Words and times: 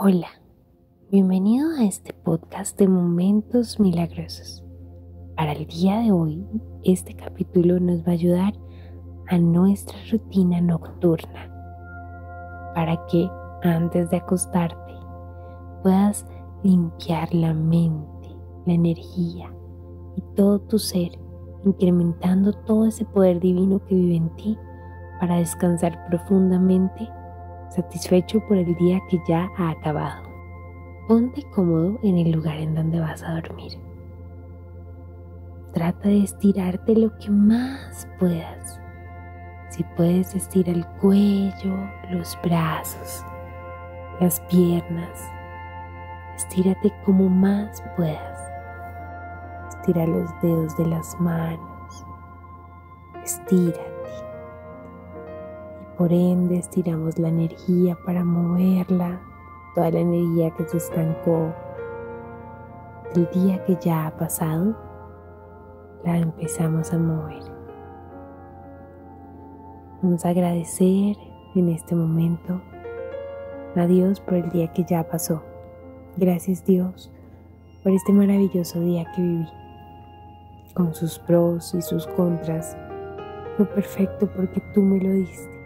Hola, 0.00 0.28
bienvenido 1.10 1.70
a 1.72 1.84
este 1.84 2.12
podcast 2.12 2.78
de 2.78 2.86
Momentos 2.86 3.80
Milagrosos. 3.80 4.64
Para 5.36 5.50
el 5.50 5.66
día 5.66 5.98
de 5.98 6.12
hoy, 6.12 6.46
este 6.84 7.16
capítulo 7.16 7.80
nos 7.80 8.02
va 8.02 8.10
a 8.10 8.12
ayudar 8.12 8.54
a 9.26 9.38
nuestra 9.38 9.98
rutina 10.08 10.60
nocturna 10.60 11.50
para 12.76 13.04
que 13.06 13.28
antes 13.64 14.08
de 14.10 14.18
acostarte 14.18 14.94
puedas 15.82 16.24
limpiar 16.62 17.34
la 17.34 17.52
mente, 17.52 18.28
la 18.66 18.74
energía 18.74 19.52
y 20.14 20.22
todo 20.36 20.60
tu 20.60 20.78
ser, 20.78 21.10
incrementando 21.64 22.52
todo 22.52 22.86
ese 22.86 23.04
poder 23.04 23.40
divino 23.40 23.84
que 23.84 23.96
vive 23.96 24.14
en 24.14 24.36
ti 24.36 24.56
para 25.18 25.38
descansar 25.38 26.06
profundamente 26.06 27.08
satisfecho 27.70 28.40
por 28.46 28.56
el 28.56 28.74
día 28.76 29.00
que 29.08 29.20
ya 29.28 29.50
ha 29.56 29.70
acabado. 29.70 30.28
Ponte 31.06 31.42
cómodo 31.54 31.98
en 32.02 32.18
el 32.18 32.32
lugar 32.32 32.58
en 32.58 32.74
donde 32.74 33.00
vas 33.00 33.22
a 33.22 33.34
dormir. 33.40 33.72
Trata 35.72 36.08
de 36.08 36.24
estirarte 36.24 36.94
lo 36.94 37.16
que 37.18 37.30
más 37.30 38.08
puedas. 38.18 38.80
Si 39.70 39.84
puedes, 39.96 40.34
estira 40.34 40.72
el 40.72 40.86
cuello, 41.00 41.76
los 42.10 42.38
brazos, 42.42 43.24
las 44.20 44.40
piernas. 44.42 45.30
Estírate 46.36 46.92
como 47.04 47.28
más 47.28 47.82
puedas. 47.96 48.40
Estira 49.68 50.06
los 50.06 50.30
dedos 50.40 50.76
de 50.76 50.86
las 50.86 51.18
manos. 51.20 52.06
Estírate 53.22 53.97
por 55.98 56.12
ende, 56.12 56.58
estiramos 56.58 57.18
la 57.18 57.28
energía 57.28 57.98
para 58.06 58.24
moverla, 58.24 59.20
toda 59.74 59.90
la 59.90 59.98
energía 59.98 60.50
que 60.52 60.68
se 60.68 60.76
estancó 60.76 61.52
el 63.16 63.28
día 63.30 63.64
que 63.64 63.76
ya 63.80 64.06
ha 64.06 64.16
pasado, 64.16 64.76
la 66.04 66.18
empezamos 66.18 66.92
a 66.92 66.98
mover. 66.98 67.42
Vamos 70.00 70.24
a 70.24 70.28
agradecer 70.28 71.16
en 71.56 71.68
este 71.70 71.96
momento 71.96 72.60
a 73.74 73.86
Dios 73.86 74.20
por 74.20 74.34
el 74.34 74.48
día 74.50 74.72
que 74.72 74.84
ya 74.84 75.02
pasó. 75.08 75.42
Gracias 76.16 76.64
Dios 76.64 77.10
por 77.82 77.90
este 77.92 78.12
maravilloso 78.12 78.80
día 78.80 79.04
que 79.16 79.22
viví, 79.22 79.48
con 80.74 80.94
sus 80.94 81.18
pros 81.18 81.74
y 81.74 81.82
sus 81.82 82.06
contras. 82.06 82.76
Fue 83.56 83.66
perfecto 83.66 84.28
porque 84.36 84.62
tú 84.72 84.82
me 84.82 85.00
lo 85.00 85.10
diste. 85.10 85.57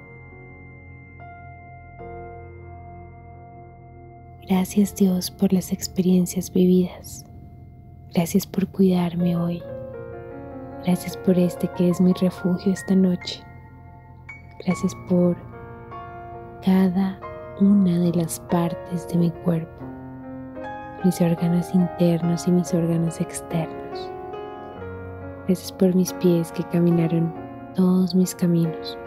Gracias 4.54 4.94
Dios 4.94 5.30
por 5.30 5.50
las 5.50 5.72
experiencias 5.72 6.52
vividas. 6.52 7.24
Gracias 8.12 8.46
por 8.46 8.68
cuidarme 8.68 9.34
hoy. 9.34 9.62
Gracias 10.84 11.16
por 11.16 11.38
este 11.38 11.68
que 11.68 11.88
es 11.88 12.02
mi 12.02 12.12
refugio 12.12 12.70
esta 12.70 12.94
noche. 12.94 13.42
Gracias 14.62 14.94
por 15.08 15.38
cada 16.62 17.18
una 17.62 17.98
de 17.98 18.12
las 18.12 18.40
partes 18.40 19.08
de 19.08 19.16
mi 19.16 19.30
cuerpo, 19.30 19.86
mis 21.02 21.18
órganos 21.22 21.74
internos 21.74 22.46
y 22.46 22.50
mis 22.50 22.74
órganos 22.74 23.22
externos. 23.22 24.10
Gracias 25.46 25.72
por 25.72 25.94
mis 25.94 26.12
pies 26.12 26.52
que 26.52 26.62
caminaron 26.64 27.32
todos 27.74 28.14
mis 28.14 28.34
caminos, 28.34 28.98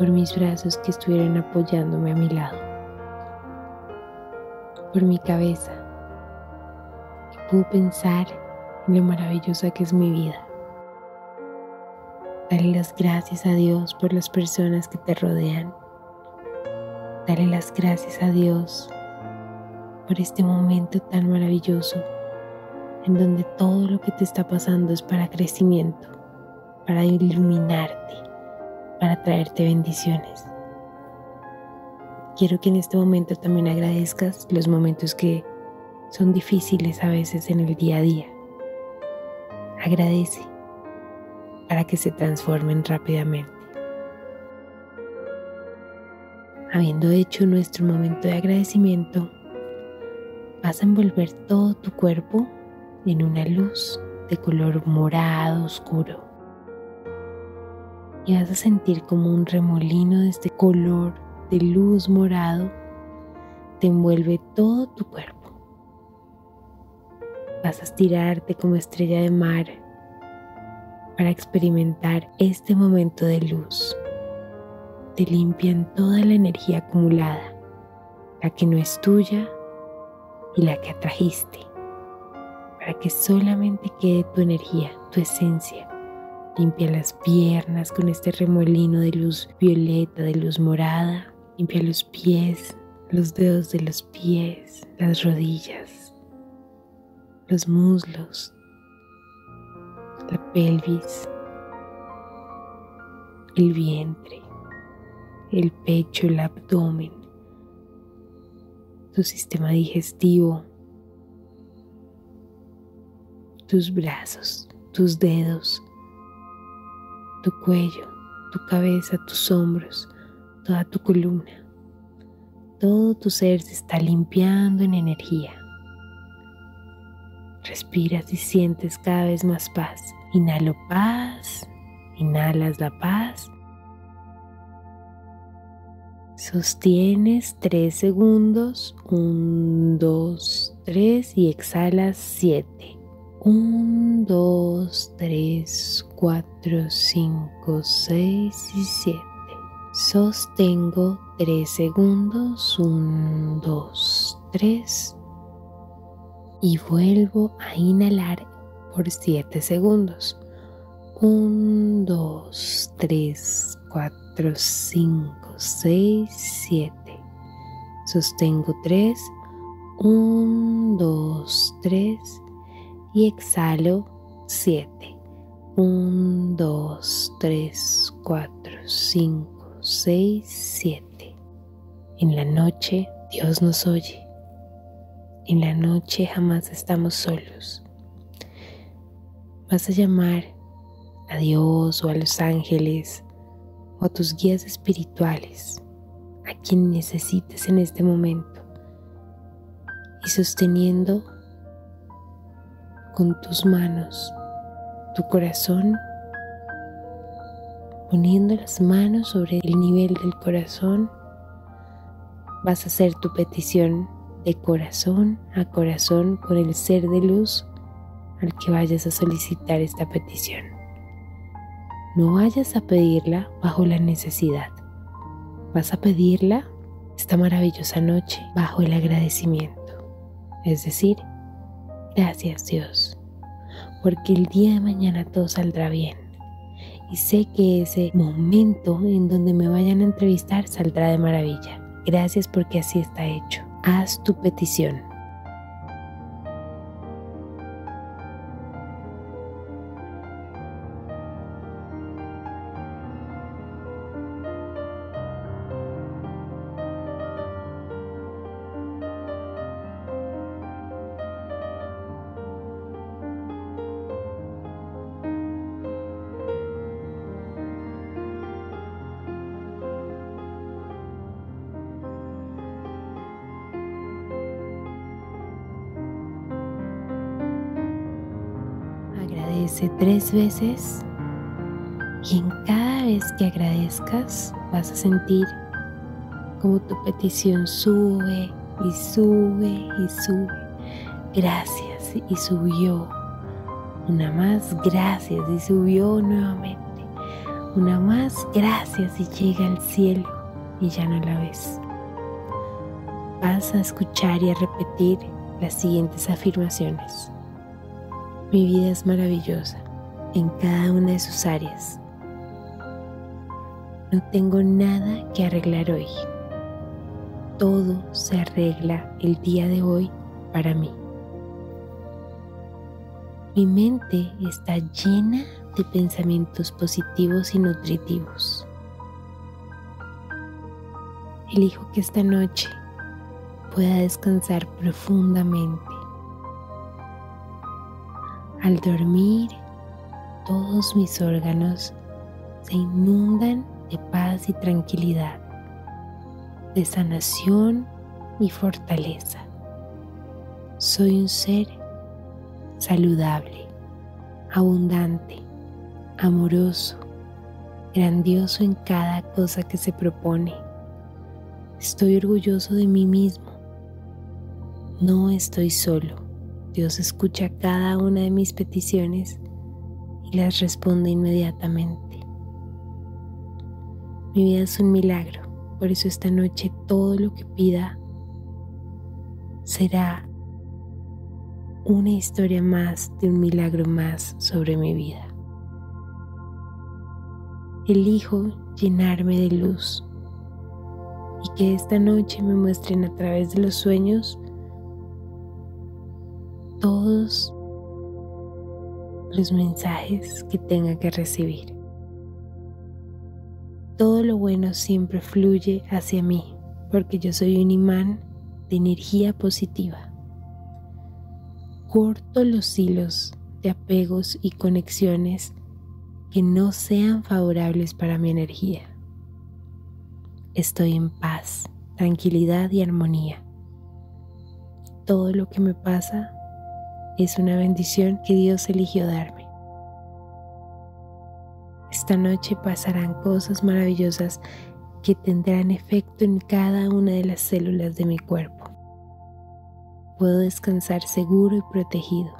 por 0.00 0.10
mis 0.10 0.34
brazos 0.34 0.78
que 0.78 0.90
estuvieron 0.90 1.36
apoyándome 1.36 2.10
a 2.10 2.16
mi 2.16 2.28
lado 2.28 2.71
por 4.92 5.02
mi 5.02 5.18
cabeza 5.18 5.72
y 7.32 7.50
puedo 7.50 7.68
pensar 7.70 8.26
en 8.86 8.96
lo 8.96 9.02
maravillosa 9.02 9.70
que 9.70 9.82
es 9.82 9.92
mi 9.92 10.10
vida. 10.10 10.46
Dale 12.50 12.72
las 12.72 12.94
gracias 12.96 13.46
a 13.46 13.54
Dios 13.54 13.94
por 13.94 14.12
las 14.12 14.28
personas 14.28 14.86
que 14.88 14.98
te 14.98 15.14
rodean. 15.14 15.74
Dale 17.26 17.46
las 17.46 17.72
gracias 17.72 18.22
a 18.22 18.30
Dios 18.30 18.90
por 20.06 20.20
este 20.20 20.42
momento 20.42 21.00
tan 21.00 21.30
maravilloso 21.30 21.96
en 23.06 23.14
donde 23.14 23.44
todo 23.56 23.88
lo 23.88 24.00
que 24.00 24.12
te 24.12 24.24
está 24.24 24.46
pasando 24.46 24.92
es 24.92 25.02
para 25.02 25.28
crecimiento, 25.28 26.08
para 26.86 27.04
iluminarte, 27.04 28.14
para 29.00 29.22
traerte 29.22 29.64
bendiciones. 29.64 30.51
Quiero 32.42 32.60
que 32.60 32.70
en 32.70 32.74
este 32.74 32.96
momento 32.96 33.36
también 33.36 33.68
agradezcas 33.68 34.48
los 34.50 34.66
momentos 34.66 35.14
que 35.14 35.44
son 36.10 36.32
difíciles 36.32 37.00
a 37.04 37.08
veces 37.08 37.48
en 37.50 37.60
el 37.60 37.76
día 37.76 37.98
a 37.98 38.00
día. 38.00 38.26
Agradece 39.80 40.42
para 41.68 41.84
que 41.84 41.96
se 41.96 42.10
transformen 42.10 42.84
rápidamente. 42.84 43.48
Habiendo 46.72 47.12
hecho 47.12 47.46
nuestro 47.46 47.84
momento 47.84 48.26
de 48.26 48.34
agradecimiento, 48.34 49.30
vas 50.64 50.82
a 50.82 50.86
envolver 50.86 51.32
todo 51.46 51.74
tu 51.74 51.92
cuerpo 51.92 52.48
en 53.06 53.22
una 53.22 53.44
luz 53.44 54.00
de 54.28 54.36
color 54.36 54.84
morado 54.84 55.66
oscuro. 55.66 56.24
Y 58.26 58.34
vas 58.34 58.50
a 58.50 58.56
sentir 58.56 59.02
como 59.02 59.32
un 59.32 59.46
remolino 59.46 60.22
de 60.22 60.30
este 60.30 60.50
color 60.50 61.21
de 61.52 61.60
luz 61.60 62.08
morado 62.08 62.72
te 63.78 63.88
envuelve 63.88 64.40
todo 64.54 64.86
tu 64.88 65.04
cuerpo. 65.04 65.52
Vas 67.62 67.80
a 67.80 67.82
estirarte 67.82 68.54
como 68.54 68.74
estrella 68.74 69.20
de 69.20 69.30
mar 69.30 69.66
para 71.18 71.28
experimentar 71.28 72.32
este 72.38 72.74
momento 72.74 73.26
de 73.26 73.42
luz. 73.42 73.94
Te 75.14 75.24
limpian 75.24 75.94
toda 75.94 76.20
la 76.20 76.32
energía 76.32 76.78
acumulada, 76.78 77.54
la 78.42 78.48
que 78.48 78.64
no 78.64 78.78
es 78.78 78.98
tuya 79.02 79.46
y 80.56 80.62
la 80.62 80.80
que 80.80 80.88
atrajiste, 80.88 81.58
para 82.78 82.94
que 82.94 83.10
solamente 83.10 83.90
quede 84.00 84.24
tu 84.34 84.40
energía, 84.40 84.90
tu 85.10 85.20
esencia. 85.20 85.86
Limpia 86.56 86.90
las 86.90 87.12
piernas 87.12 87.92
con 87.92 88.08
este 88.08 88.32
remolino 88.32 89.00
de 89.00 89.10
luz 89.10 89.50
violeta, 89.60 90.22
de 90.22 90.34
luz 90.34 90.58
morada. 90.58 91.31
Limpia 91.62 91.84
los 91.84 92.02
pies, 92.02 92.76
los 93.12 93.32
dedos 93.34 93.70
de 93.70 93.78
los 93.78 94.02
pies, 94.02 94.84
las 94.98 95.22
rodillas, 95.22 96.12
los 97.46 97.68
muslos, 97.68 98.52
la 100.28 100.52
pelvis, 100.52 101.28
el 103.54 103.72
vientre, 103.74 104.42
el 105.52 105.70
pecho, 105.86 106.26
el 106.26 106.40
abdomen, 106.40 107.12
tu 109.14 109.22
sistema 109.22 109.68
digestivo, 109.68 110.64
tus 113.68 113.94
brazos, 113.94 114.68
tus 114.92 115.16
dedos, 115.16 115.80
tu 117.44 117.52
cuello, 117.64 118.08
tu 118.50 118.58
cabeza, 118.66 119.16
tus 119.28 119.48
hombros, 119.52 120.08
toda 120.64 120.84
tu 120.84 120.98
columna. 120.98 121.64
Todo 122.80 123.14
tu 123.14 123.30
ser 123.30 123.60
se 123.60 123.72
está 123.72 123.98
limpiando 123.98 124.82
en 124.82 124.94
energía. 124.94 125.52
Respiras 127.64 128.32
y 128.32 128.36
sientes 128.36 128.98
cada 128.98 129.26
vez 129.26 129.44
más 129.44 129.70
paz. 129.70 130.00
Inhalo 130.32 130.74
paz, 130.88 131.68
inhalas 132.16 132.80
la 132.80 132.90
paz. 132.98 133.48
Sostienes 136.36 137.56
tres 137.60 137.94
segundos, 137.94 138.96
un, 139.08 139.96
dos, 139.98 140.76
tres 140.84 141.38
y 141.38 141.50
exhalas 141.50 142.16
siete. 142.16 142.98
Un, 143.44 144.24
dos, 144.26 145.14
tres, 145.16 146.04
cuatro, 146.16 146.90
cinco, 146.90 147.82
seis 147.84 148.72
y 148.74 148.82
siete. 148.82 149.31
Sostengo 150.04 151.16
3 151.38 151.70
segundos, 151.70 152.76
1, 152.76 153.60
2, 153.64 154.38
3 154.50 155.16
y 156.60 156.76
vuelvo 156.90 157.56
a 157.60 157.76
inhalar 157.76 158.44
por 158.92 159.08
7 159.08 159.62
segundos. 159.62 160.36
1, 161.20 162.04
2, 162.04 162.94
3, 162.98 163.78
4, 163.92 164.52
5, 164.56 165.34
6, 165.56 166.30
7. 166.32 166.92
Sostengo 168.06 168.74
3, 168.82 169.16
1, 170.00 170.96
2, 170.98 171.74
3 171.80 172.18
y 173.14 173.28
exhalo 173.28 174.04
7. 174.48 175.16
1, 175.76 176.56
2, 176.56 177.36
3, 177.38 178.14
4, 178.24 178.72
5, 178.84 179.61
6, 179.84 180.44
7. 180.46 181.34
En 182.18 182.36
la 182.36 182.44
noche 182.44 183.08
Dios 183.32 183.62
nos 183.62 183.84
oye. 183.84 184.24
En 185.46 185.60
la 185.60 185.74
noche 185.74 186.24
jamás 186.24 186.70
estamos 186.70 187.14
solos. 187.14 187.82
Vas 189.68 189.88
a 189.88 189.92
llamar 189.92 190.44
a 191.28 191.38
Dios 191.38 192.04
o 192.04 192.08
a 192.08 192.14
los 192.14 192.40
ángeles 192.40 193.24
o 193.98 194.04
a 194.04 194.08
tus 194.08 194.36
guías 194.36 194.64
espirituales, 194.64 195.82
a 196.46 196.56
quien 196.60 196.92
necesites 196.92 197.68
en 197.68 197.80
este 197.80 198.04
momento. 198.04 198.62
Y 200.24 200.30
sosteniendo 200.30 201.24
con 203.16 203.40
tus 203.40 203.66
manos 203.66 204.32
tu 205.16 205.26
corazón, 205.26 205.98
poniendo 208.12 208.54
las 208.54 208.78
manos 208.78 209.28
sobre 209.30 209.58
el 209.64 209.80
nivel 209.80 210.12
del 210.12 210.34
corazón, 210.34 211.10
vas 212.62 212.84
a 212.84 212.88
hacer 212.88 213.14
tu 213.14 213.32
petición 213.32 214.06
de 214.44 214.52
corazón 214.52 215.40
a 215.54 215.64
corazón 215.64 216.36
con 216.36 216.58
el 216.58 216.74
ser 216.74 217.08
de 217.08 217.22
luz 217.22 217.66
al 218.42 218.54
que 218.58 218.70
vayas 218.70 219.06
a 219.06 219.10
solicitar 219.10 219.80
esta 219.80 220.06
petición. 220.10 220.62
No 222.14 222.34
vayas 222.34 222.76
a 222.76 222.82
pedirla 222.82 223.48
bajo 223.62 223.86
la 223.86 223.98
necesidad. 223.98 224.68
Vas 225.74 225.94
a 225.94 225.96
pedirla 225.96 226.66
esta 227.16 227.38
maravillosa 227.38 228.02
noche 228.02 228.42
bajo 228.54 228.82
el 228.82 228.92
agradecimiento. 228.92 230.20
Es 230.66 230.84
decir, 230.84 231.16
gracias 232.14 232.66
Dios, 232.66 233.18
porque 234.02 234.34
el 234.34 234.44
día 234.44 234.74
de 234.74 234.80
mañana 234.80 235.24
todo 235.24 235.48
saldrá 235.48 235.88
bien. 235.88 236.21
Y 237.12 237.16
sé 237.16 237.46
que 237.54 237.82
ese 237.82 238.10
momento 238.14 238.98
en 239.04 239.28
donde 239.28 239.52
me 239.52 239.68
vayan 239.68 240.00
a 240.00 240.04
entrevistar 240.04 240.66
saldrá 240.66 241.10
de 241.10 241.18
maravilla. 241.18 241.78
Gracias 242.06 242.48
porque 242.48 242.78
así 242.78 243.00
está 243.00 243.26
hecho. 243.26 243.62
Haz 243.84 244.22
tu 244.24 244.32
petición. 244.40 245.11
Agradece 279.72 279.90
tres 279.98 280.32
veces 280.32 281.04
y 282.30 282.38
en 282.38 282.50
cada 282.66 283.04
vez 283.04 283.24
que 283.38 283.46
agradezcas 283.46 284.54
vas 284.70 284.90
a 284.90 284.94
sentir 284.94 285.46
como 286.60 286.78
tu 286.80 287.02
petición 287.04 287.66
sube 287.66 288.50
y 288.84 288.92
sube 288.92 289.88
y 289.98 290.08
sube. 290.08 290.48
Gracias 291.34 292.14
y 292.28 292.36
subió. 292.36 293.08
Una 294.08 294.30
más, 294.32 294.76
gracias 294.84 295.48
y 295.48 295.60
subió 295.60 296.20
nuevamente. 296.20 296.78
Una 297.74 297.98
más, 297.98 298.46
gracias 298.54 299.18
y 299.18 299.24
llega 299.24 299.66
al 299.66 299.80
cielo 299.80 300.28
y 300.80 300.88
ya 300.88 301.06
no 301.06 301.18
la 301.24 301.40
ves. 301.40 301.80
Vas 303.40 303.74
a 303.74 303.80
escuchar 303.80 304.42
y 304.42 304.50
a 304.50 304.54
repetir 304.54 305.18
las 305.60 305.74
siguientes 305.74 306.28
afirmaciones. 306.28 307.32
Mi 308.52 308.66
vida 308.66 308.90
es 308.90 309.06
maravillosa 309.06 309.82
en 310.34 310.50
cada 310.60 310.92
una 310.92 311.12
de 311.12 311.18
sus 311.18 311.46
áreas. 311.46 311.98
No 314.12 314.22
tengo 314.30 314.62
nada 314.62 315.26
que 315.32 315.46
arreglar 315.46 315.90
hoy. 315.90 316.06
Todo 317.58 318.04
se 318.12 318.38
arregla 318.38 319.10
el 319.20 319.40
día 319.40 319.66
de 319.68 319.80
hoy 319.82 320.10
para 320.52 320.74
mí. 320.74 320.90
Mi 323.56 323.64
mente 323.64 324.30
está 324.46 324.76
llena 324.76 325.44
de 325.74 325.84
pensamientos 325.90 326.70
positivos 326.72 327.54
y 327.54 327.58
nutritivos. 327.58 328.66
Elijo 331.54 331.90
que 331.92 332.00
esta 332.00 332.22
noche 332.22 332.68
pueda 333.74 333.94
descansar 333.96 334.66
profundamente 334.78 335.91
al 338.62 338.76
dormir, 338.76 339.50
todos 340.46 340.94
mis 340.94 341.20
órganos 341.20 341.92
se 342.62 342.74
inundan 342.74 343.64
de 343.90 343.98
paz 344.10 344.48
y 344.48 344.52
tranquilidad, 344.52 345.38
de 346.74 346.84
sanación 346.84 347.86
y 348.38 348.48
fortaleza. 348.50 349.40
Soy 350.78 351.20
un 351.20 351.28
ser 351.28 351.66
saludable, 352.78 353.66
abundante, 354.52 355.38
amoroso, 356.18 356.98
grandioso 357.94 358.62
en 358.62 358.74
cada 358.86 359.22
cosa 359.32 359.64
que 359.64 359.76
se 359.76 359.92
propone. 359.92 360.54
Estoy 361.80 362.16
orgulloso 362.16 362.74
de 362.74 362.86
mí 362.86 363.06
mismo. 363.06 363.50
No 365.00 365.30
estoy 365.30 365.68
solo. 365.68 366.21
Dios 366.72 366.98
escucha 366.98 367.50
cada 367.58 367.98
una 367.98 368.22
de 368.22 368.30
mis 368.30 368.54
peticiones 368.54 369.38
y 370.24 370.36
las 370.38 370.60
responde 370.60 371.10
inmediatamente. 371.10 372.20
Mi 374.34 374.44
vida 374.44 374.62
es 374.62 374.80
un 374.80 374.90
milagro, 374.90 375.42
por 375.78 375.88
eso 375.88 376.08
esta 376.08 376.30
noche 376.30 376.72
todo 376.88 377.14
lo 377.18 377.34
que 377.34 377.44
pida 377.44 377.98
será 379.64 380.26
una 381.84 382.08
historia 382.08 382.62
más 382.62 383.12
de 383.20 383.28
un 383.28 383.38
milagro 383.38 383.84
más 383.84 384.34
sobre 384.38 384.74
mi 384.78 384.94
vida. 384.94 385.28
Elijo 387.86 388.48
llenarme 388.76 389.40
de 389.40 389.56
luz 389.56 390.02
y 391.44 391.54
que 391.54 391.74
esta 391.74 391.98
noche 391.98 392.40
me 392.40 392.54
muestren 392.54 393.04
a 393.04 393.14
través 393.16 393.52
de 393.52 393.60
los 393.60 393.74
sueños 393.74 394.38
todos 396.82 397.54
los 399.30 399.52
mensajes 399.52 400.44
que 400.50 400.58
tenga 400.58 400.98
que 400.98 401.12
recibir. 401.12 401.72
Todo 403.96 404.24
lo 404.24 404.36
bueno 404.36 404.74
siempre 404.74 405.20
fluye 405.20 405.84
hacia 405.90 406.24
mí 406.24 406.56
porque 406.90 407.20
yo 407.20 407.32
soy 407.32 407.62
un 407.62 407.70
imán 407.70 408.20
de 408.68 408.76
energía 408.76 409.32
positiva. 409.32 410.12
Corto 411.88 412.44
los 412.44 412.76
hilos 412.76 413.32
de 413.62 413.70
apegos 413.70 414.36
y 414.42 414.50
conexiones 414.50 415.54
que 416.32 416.42
no 416.42 416.72
sean 416.72 417.22
favorables 417.22 417.94
para 417.94 418.18
mi 418.18 418.30
energía. 418.30 418.82
Estoy 420.54 420.96
en 420.96 421.10
paz, 421.10 421.64
tranquilidad 421.96 422.72
y 422.72 422.82
armonía. 422.82 423.44
Todo 425.06 425.32
lo 425.32 425.48
que 425.48 425.60
me 425.60 425.74
pasa 425.74 426.32
es 427.18 427.38
una 427.38 427.56
bendición 427.56 428.20
que 428.24 428.34
Dios 428.34 428.68
eligió 428.68 429.06
darme. 429.06 429.46
Esta 431.90 432.16
noche 432.16 432.56
pasarán 432.56 433.14
cosas 433.22 433.62
maravillosas 433.62 434.40
que 435.02 435.14
tendrán 435.14 435.70
efecto 435.70 436.24
en 436.24 436.38
cada 436.38 436.88
una 436.88 437.12
de 437.12 437.24
las 437.24 437.40
células 437.40 437.96
de 437.96 438.06
mi 438.06 438.18
cuerpo. 438.18 438.70
Puedo 440.18 440.38
descansar 440.38 441.02
seguro 441.02 441.56
y 441.56 441.62
protegido, 441.72 442.32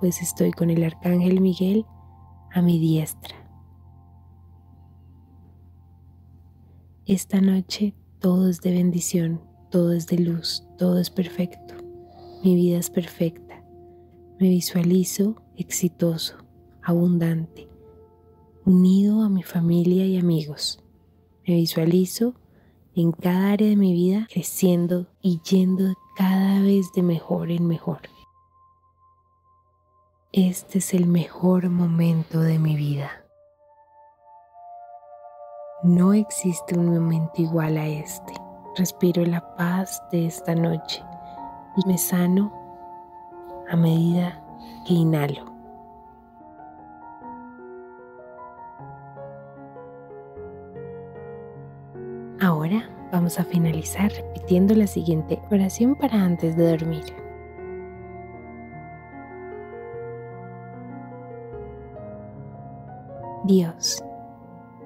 pues 0.00 0.20
estoy 0.20 0.50
con 0.50 0.70
el 0.70 0.82
Arcángel 0.82 1.40
Miguel 1.40 1.86
a 2.52 2.62
mi 2.62 2.78
diestra. 2.78 3.36
Esta 7.06 7.40
noche 7.40 7.94
todo 8.18 8.48
es 8.48 8.60
de 8.60 8.72
bendición, 8.72 9.40
todo 9.70 9.92
es 9.92 10.06
de 10.06 10.18
luz, 10.18 10.66
todo 10.76 10.98
es 10.98 11.08
perfecto. 11.08 11.74
Mi 12.42 12.54
vida 12.54 12.78
es 12.78 12.90
perfecta 12.90 13.47
me 14.38 14.48
visualizo 14.48 15.34
exitoso, 15.56 16.36
abundante, 16.82 17.68
unido 18.64 19.22
a 19.22 19.28
mi 19.28 19.42
familia 19.42 20.06
y 20.06 20.16
amigos. 20.16 20.80
Me 21.46 21.54
visualizo 21.54 22.34
en 22.94 23.10
cada 23.10 23.52
área 23.52 23.68
de 23.68 23.76
mi 23.76 23.92
vida 23.92 24.28
creciendo 24.32 25.08
y 25.20 25.40
yendo 25.40 25.92
cada 26.16 26.60
vez 26.60 26.92
de 26.92 27.02
mejor 27.02 27.50
en 27.50 27.66
mejor. 27.66 28.02
Este 30.30 30.78
es 30.78 30.94
el 30.94 31.06
mejor 31.06 31.68
momento 31.68 32.40
de 32.40 32.60
mi 32.60 32.76
vida. 32.76 33.10
No 35.82 36.12
existe 36.12 36.78
un 36.78 36.92
momento 36.92 37.32
igual 37.36 37.76
a 37.76 37.88
este. 37.88 38.34
respiro 38.76 39.24
la 39.24 39.56
paz 39.56 40.00
de 40.12 40.26
esta 40.26 40.54
noche 40.54 41.02
y 41.76 41.88
me 41.88 41.98
sano 41.98 42.57
a 43.70 43.76
medida 43.76 44.42
que 44.86 44.94
inhalo. 44.94 45.44
Ahora 52.40 52.88
vamos 53.12 53.38
a 53.40 53.44
finalizar 53.44 54.12
repitiendo 54.12 54.74
la 54.74 54.86
siguiente 54.86 55.40
oración 55.50 55.96
para 55.96 56.22
antes 56.22 56.56
de 56.56 56.70
dormir. 56.70 57.04
Dios, 63.44 64.04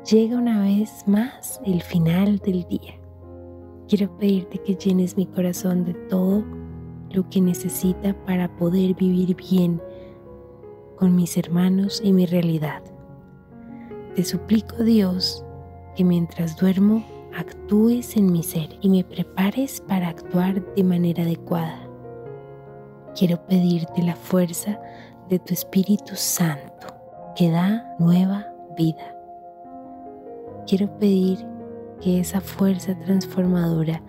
llega 0.08 0.38
una 0.38 0.62
vez 0.62 1.06
más 1.06 1.60
el 1.64 1.82
final 1.82 2.38
del 2.38 2.64
día. 2.68 2.94
Quiero 3.88 4.16
pedirte 4.16 4.58
que 4.58 4.76
llenes 4.76 5.16
mi 5.16 5.26
corazón 5.26 5.84
de 5.84 5.94
todo 5.94 6.44
lo 7.14 7.28
que 7.28 7.40
necesita 7.40 8.14
para 8.24 8.48
poder 8.56 8.94
vivir 8.94 9.36
bien 9.36 9.80
con 10.96 11.14
mis 11.16 11.36
hermanos 11.36 12.00
y 12.04 12.12
mi 12.12 12.26
realidad. 12.26 12.82
Te 14.14 14.24
suplico, 14.24 14.82
Dios, 14.84 15.44
que 15.96 16.04
mientras 16.04 16.56
duermo 16.56 17.04
actúes 17.36 18.16
en 18.16 18.30
mi 18.30 18.42
ser 18.42 18.68
y 18.80 18.88
me 18.88 19.04
prepares 19.04 19.80
para 19.80 20.08
actuar 20.08 20.74
de 20.74 20.84
manera 20.84 21.22
adecuada. 21.22 21.88
Quiero 23.16 23.44
pedirte 23.46 24.02
la 24.02 24.16
fuerza 24.16 24.80
de 25.28 25.38
tu 25.38 25.54
Espíritu 25.54 26.14
Santo 26.14 26.86
que 27.36 27.50
da 27.50 27.94
nueva 27.98 28.46
vida. 28.76 29.16
Quiero 30.66 30.98
pedir 30.98 31.38
que 32.00 32.20
esa 32.20 32.40
fuerza 32.40 32.98
transformadora 32.98 34.02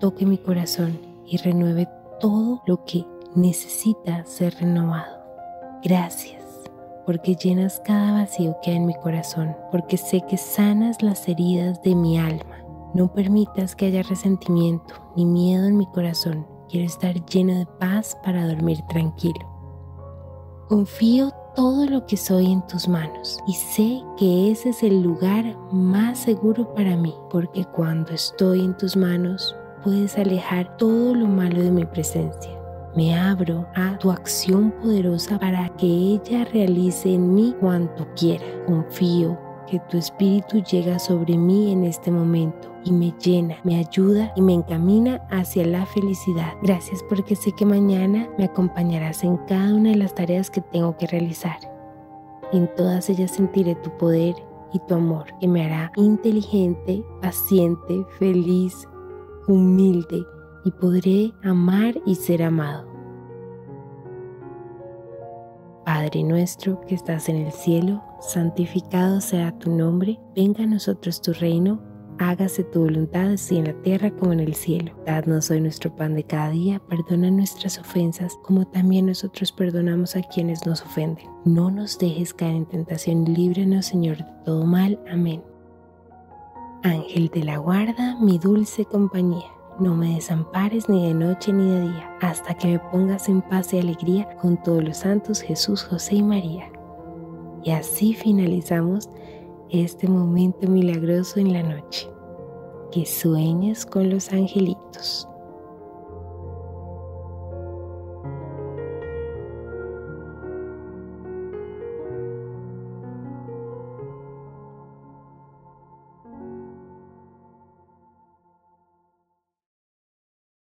toque 0.00 0.26
mi 0.26 0.38
corazón 0.38 0.98
y 1.26 1.36
renueve 1.38 1.88
todo 2.22 2.62
lo 2.66 2.84
que 2.84 3.04
necesita 3.34 4.24
ser 4.24 4.54
renovado. 4.54 5.18
Gracias 5.82 6.40
porque 7.04 7.34
llenas 7.34 7.82
cada 7.84 8.12
vacío 8.12 8.56
que 8.62 8.70
hay 8.70 8.76
en 8.76 8.86
mi 8.86 8.94
corazón, 8.94 9.56
porque 9.72 9.96
sé 9.96 10.22
que 10.28 10.36
sanas 10.36 11.02
las 11.02 11.28
heridas 11.28 11.82
de 11.82 11.96
mi 11.96 12.16
alma. 12.16 12.64
No 12.94 13.12
permitas 13.12 13.74
que 13.74 13.86
haya 13.86 14.04
resentimiento 14.04 14.94
ni 15.16 15.26
miedo 15.26 15.64
en 15.64 15.76
mi 15.76 15.86
corazón. 15.86 16.46
Quiero 16.68 16.86
estar 16.86 17.12
lleno 17.26 17.58
de 17.58 17.66
paz 17.66 18.16
para 18.22 18.46
dormir 18.46 18.78
tranquilo. 18.88 19.44
Confío 20.68 21.32
todo 21.56 21.86
lo 21.86 22.06
que 22.06 22.16
soy 22.16 22.52
en 22.52 22.64
tus 22.68 22.86
manos 22.86 23.40
y 23.48 23.54
sé 23.54 24.00
que 24.16 24.52
ese 24.52 24.68
es 24.68 24.84
el 24.84 25.02
lugar 25.02 25.56
más 25.72 26.20
seguro 26.20 26.72
para 26.72 26.96
mí, 26.96 27.14
porque 27.30 27.64
cuando 27.64 28.12
estoy 28.12 28.60
en 28.60 28.76
tus 28.76 28.96
manos 28.96 29.56
puedes 29.82 30.16
alejar 30.18 30.76
todo 30.76 31.14
lo 31.14 31.26
malo 31.26 31.62
de 31.62 31.70
mi 31.70 31.84
presencia. 31.84 32.52
Me 32.94 33.18
abro 33.18 33.66
a 33.74 33.96
tu 33.98 34.10
acción 34.10 34.70
poderosa 34.82 35.38
para 35.38 35.68
que 35.76 35.86
ella 35.86 36.44
realice 36.52 37.14
en 37.14 37.34
mí 37.34 37.54
cuanto 37.58 38.06
quiera. 38.14 38.44
Confío 38.66 39.38
que 39.66 39.80
tu 39.88 39.96
espíritu 39.96 40.62
llega 40.62 40.98
sobre 40.98 41.38
mí 41.38 41.72
en 41.72 41.84
este 41.84 42.10
momento 42.10 42.70
y 42.84 42.92
me 42.92 43.14
llena, 43.24 43.56
me 43.64 43.78
ayuda 43.78 44.32
y 44.36 44.42
me 44.42 44.52
encamina 44.52 45.22
hacia 45.30 45.64
la 45.66 45.86
felicidad. 45.86 46.52
Gracias 46.62 47.02
porque 47.08 47.34
sé 47.34 47.52
que 47.52 47.64
mañana 47.64 48.28
me 48.36 48.44
acompañarás 48.44 49.24
en 49.24 49.38
cada 49.48 49.74
una 49.74 49.90
de 49.90 49.96
las 49.96 50.14
tareas 50.14 50.50
que 50.50 50.60
tengo 50.60 50.96
que 50.98 51.06
realizar. 51.06 51.56
En 52.52 52.68
todas 52.76 53.08
ellas 53.08 53.30
sentiré 53.30 53.74
tu 53.76 53.90
poder 53.96 54.34
y 54.74 54.78
tu 54.80 54.94
amor 54.94 55.26
que 55.40 55.48
me 55.48 55.64
hará 55.64 55.90
inteligente, 55.96 57.02
paciente, 57.22 58.04
feliz, 58.18 58.86
humilde 59.48 60.24
y 60.64 60.70
podré 60.70 61.32
amar 61.42 61.94
y 62.06 62.14
ser 62.14 62.42
amado. 62.42 62.92
Padre 65.84 66.22
nuestro 66.22 66.80
que 66.82 66.94
estás 66.94 67.28
en 67.28 67.36
el 67.36 67.52
cielo, 67.52 68.02
santificado 68.20 69.20
sea 69.20 69.58
tu 69.58 69.70
nombre, 69.70 70.18
venga 70.34 70.62
a 70.62 70.66
nosotros 70.66 71.20
tu 71.20 71.32
reino, 71.32 71.82
hágase 72.18 72.62
tu 72.64 72.80
voluntad 72.82 73.32
así 73.32 73.56
en 73.56 73.64
la 73.64 73.82
tierra 73.82 74.10
como 74.12 74.32
en 74.32 74.40
el 74.40 74.54
cielo. 74.54 74.92
Dadnos 75.06 75.50
hoy 75.50 75.60
nuestro 75.60 75.94
pan 75.94 76.14
de 76.14 76.22
cada 76.22 76.50
día, 76.50 76.80
perdona 76.88 77.30
nuestras 77.30 77.78
ofensas 77.78 78.38
como 78.44 78.64
también 78.66 79.06
nosotros 79.06 79.50
perdonamos 79.50 80.14
a 80.14 80.22
quienes 80.22 80.64
nos 80.66 80.82
ofenden. 80.82 81.26
No 81.44 81.70
nos 81.70 81.98
dejes 81.98 82.32
caer 82.32 82.54
en 82.54 82.66
tentación, 82.66 83.24
líbranos 83.24 83.86
Señor 83.86 84.18
de 84.18 84.26
todo 84.44 84.64
mal. 84.64 85.00
Amén. 85.10 85.42
Ángel 86.82 87.28
de 87.28 87.44
la 87.44 87.58
guarda, 87.58 88.16
mi 88.20 88.38
dulce 88.38 88.84
compañía, 88.84 89.46
no 89.78 89.94
me 89.94 90.16
desampares 90.16 90.88
ni 90.88 91.06
de 91.06 91.14
noche 91.14 91.52
ni 91.52 91.70
de 91.70 91.80
día, 91.82 92.16
hasta 92.20 92.54
que 92.54 92.68
me 92.68 92.78
pongas 92.78 93.28
en 93.28 93.40
paz 93.40 93.72
y 93.72 93.78
alegría 93.78 94.36
con 94.40 94.60
todos 94.62 94.82
los 94.82 94.96
santos 94.96 95.40
Jesús, 95.40 95.84
José 95.84 96.16
y 96.16 96.22
María. 96.22 96.70
Y 97.62 97.70
así 97.70 98.14
finalizamos 98.14 99.08
este 99.70 100.08
momento 100.08 100.66
milagroso 100.66 101.38
en 101.38 101.52
la 101.52 101.62
noche. 101.62 102.08
Que 102.90 103.06
sueñes 103.06 103.86
con 103.86 104.10
los 104.10 104.32
angelitos. 104.32 105.28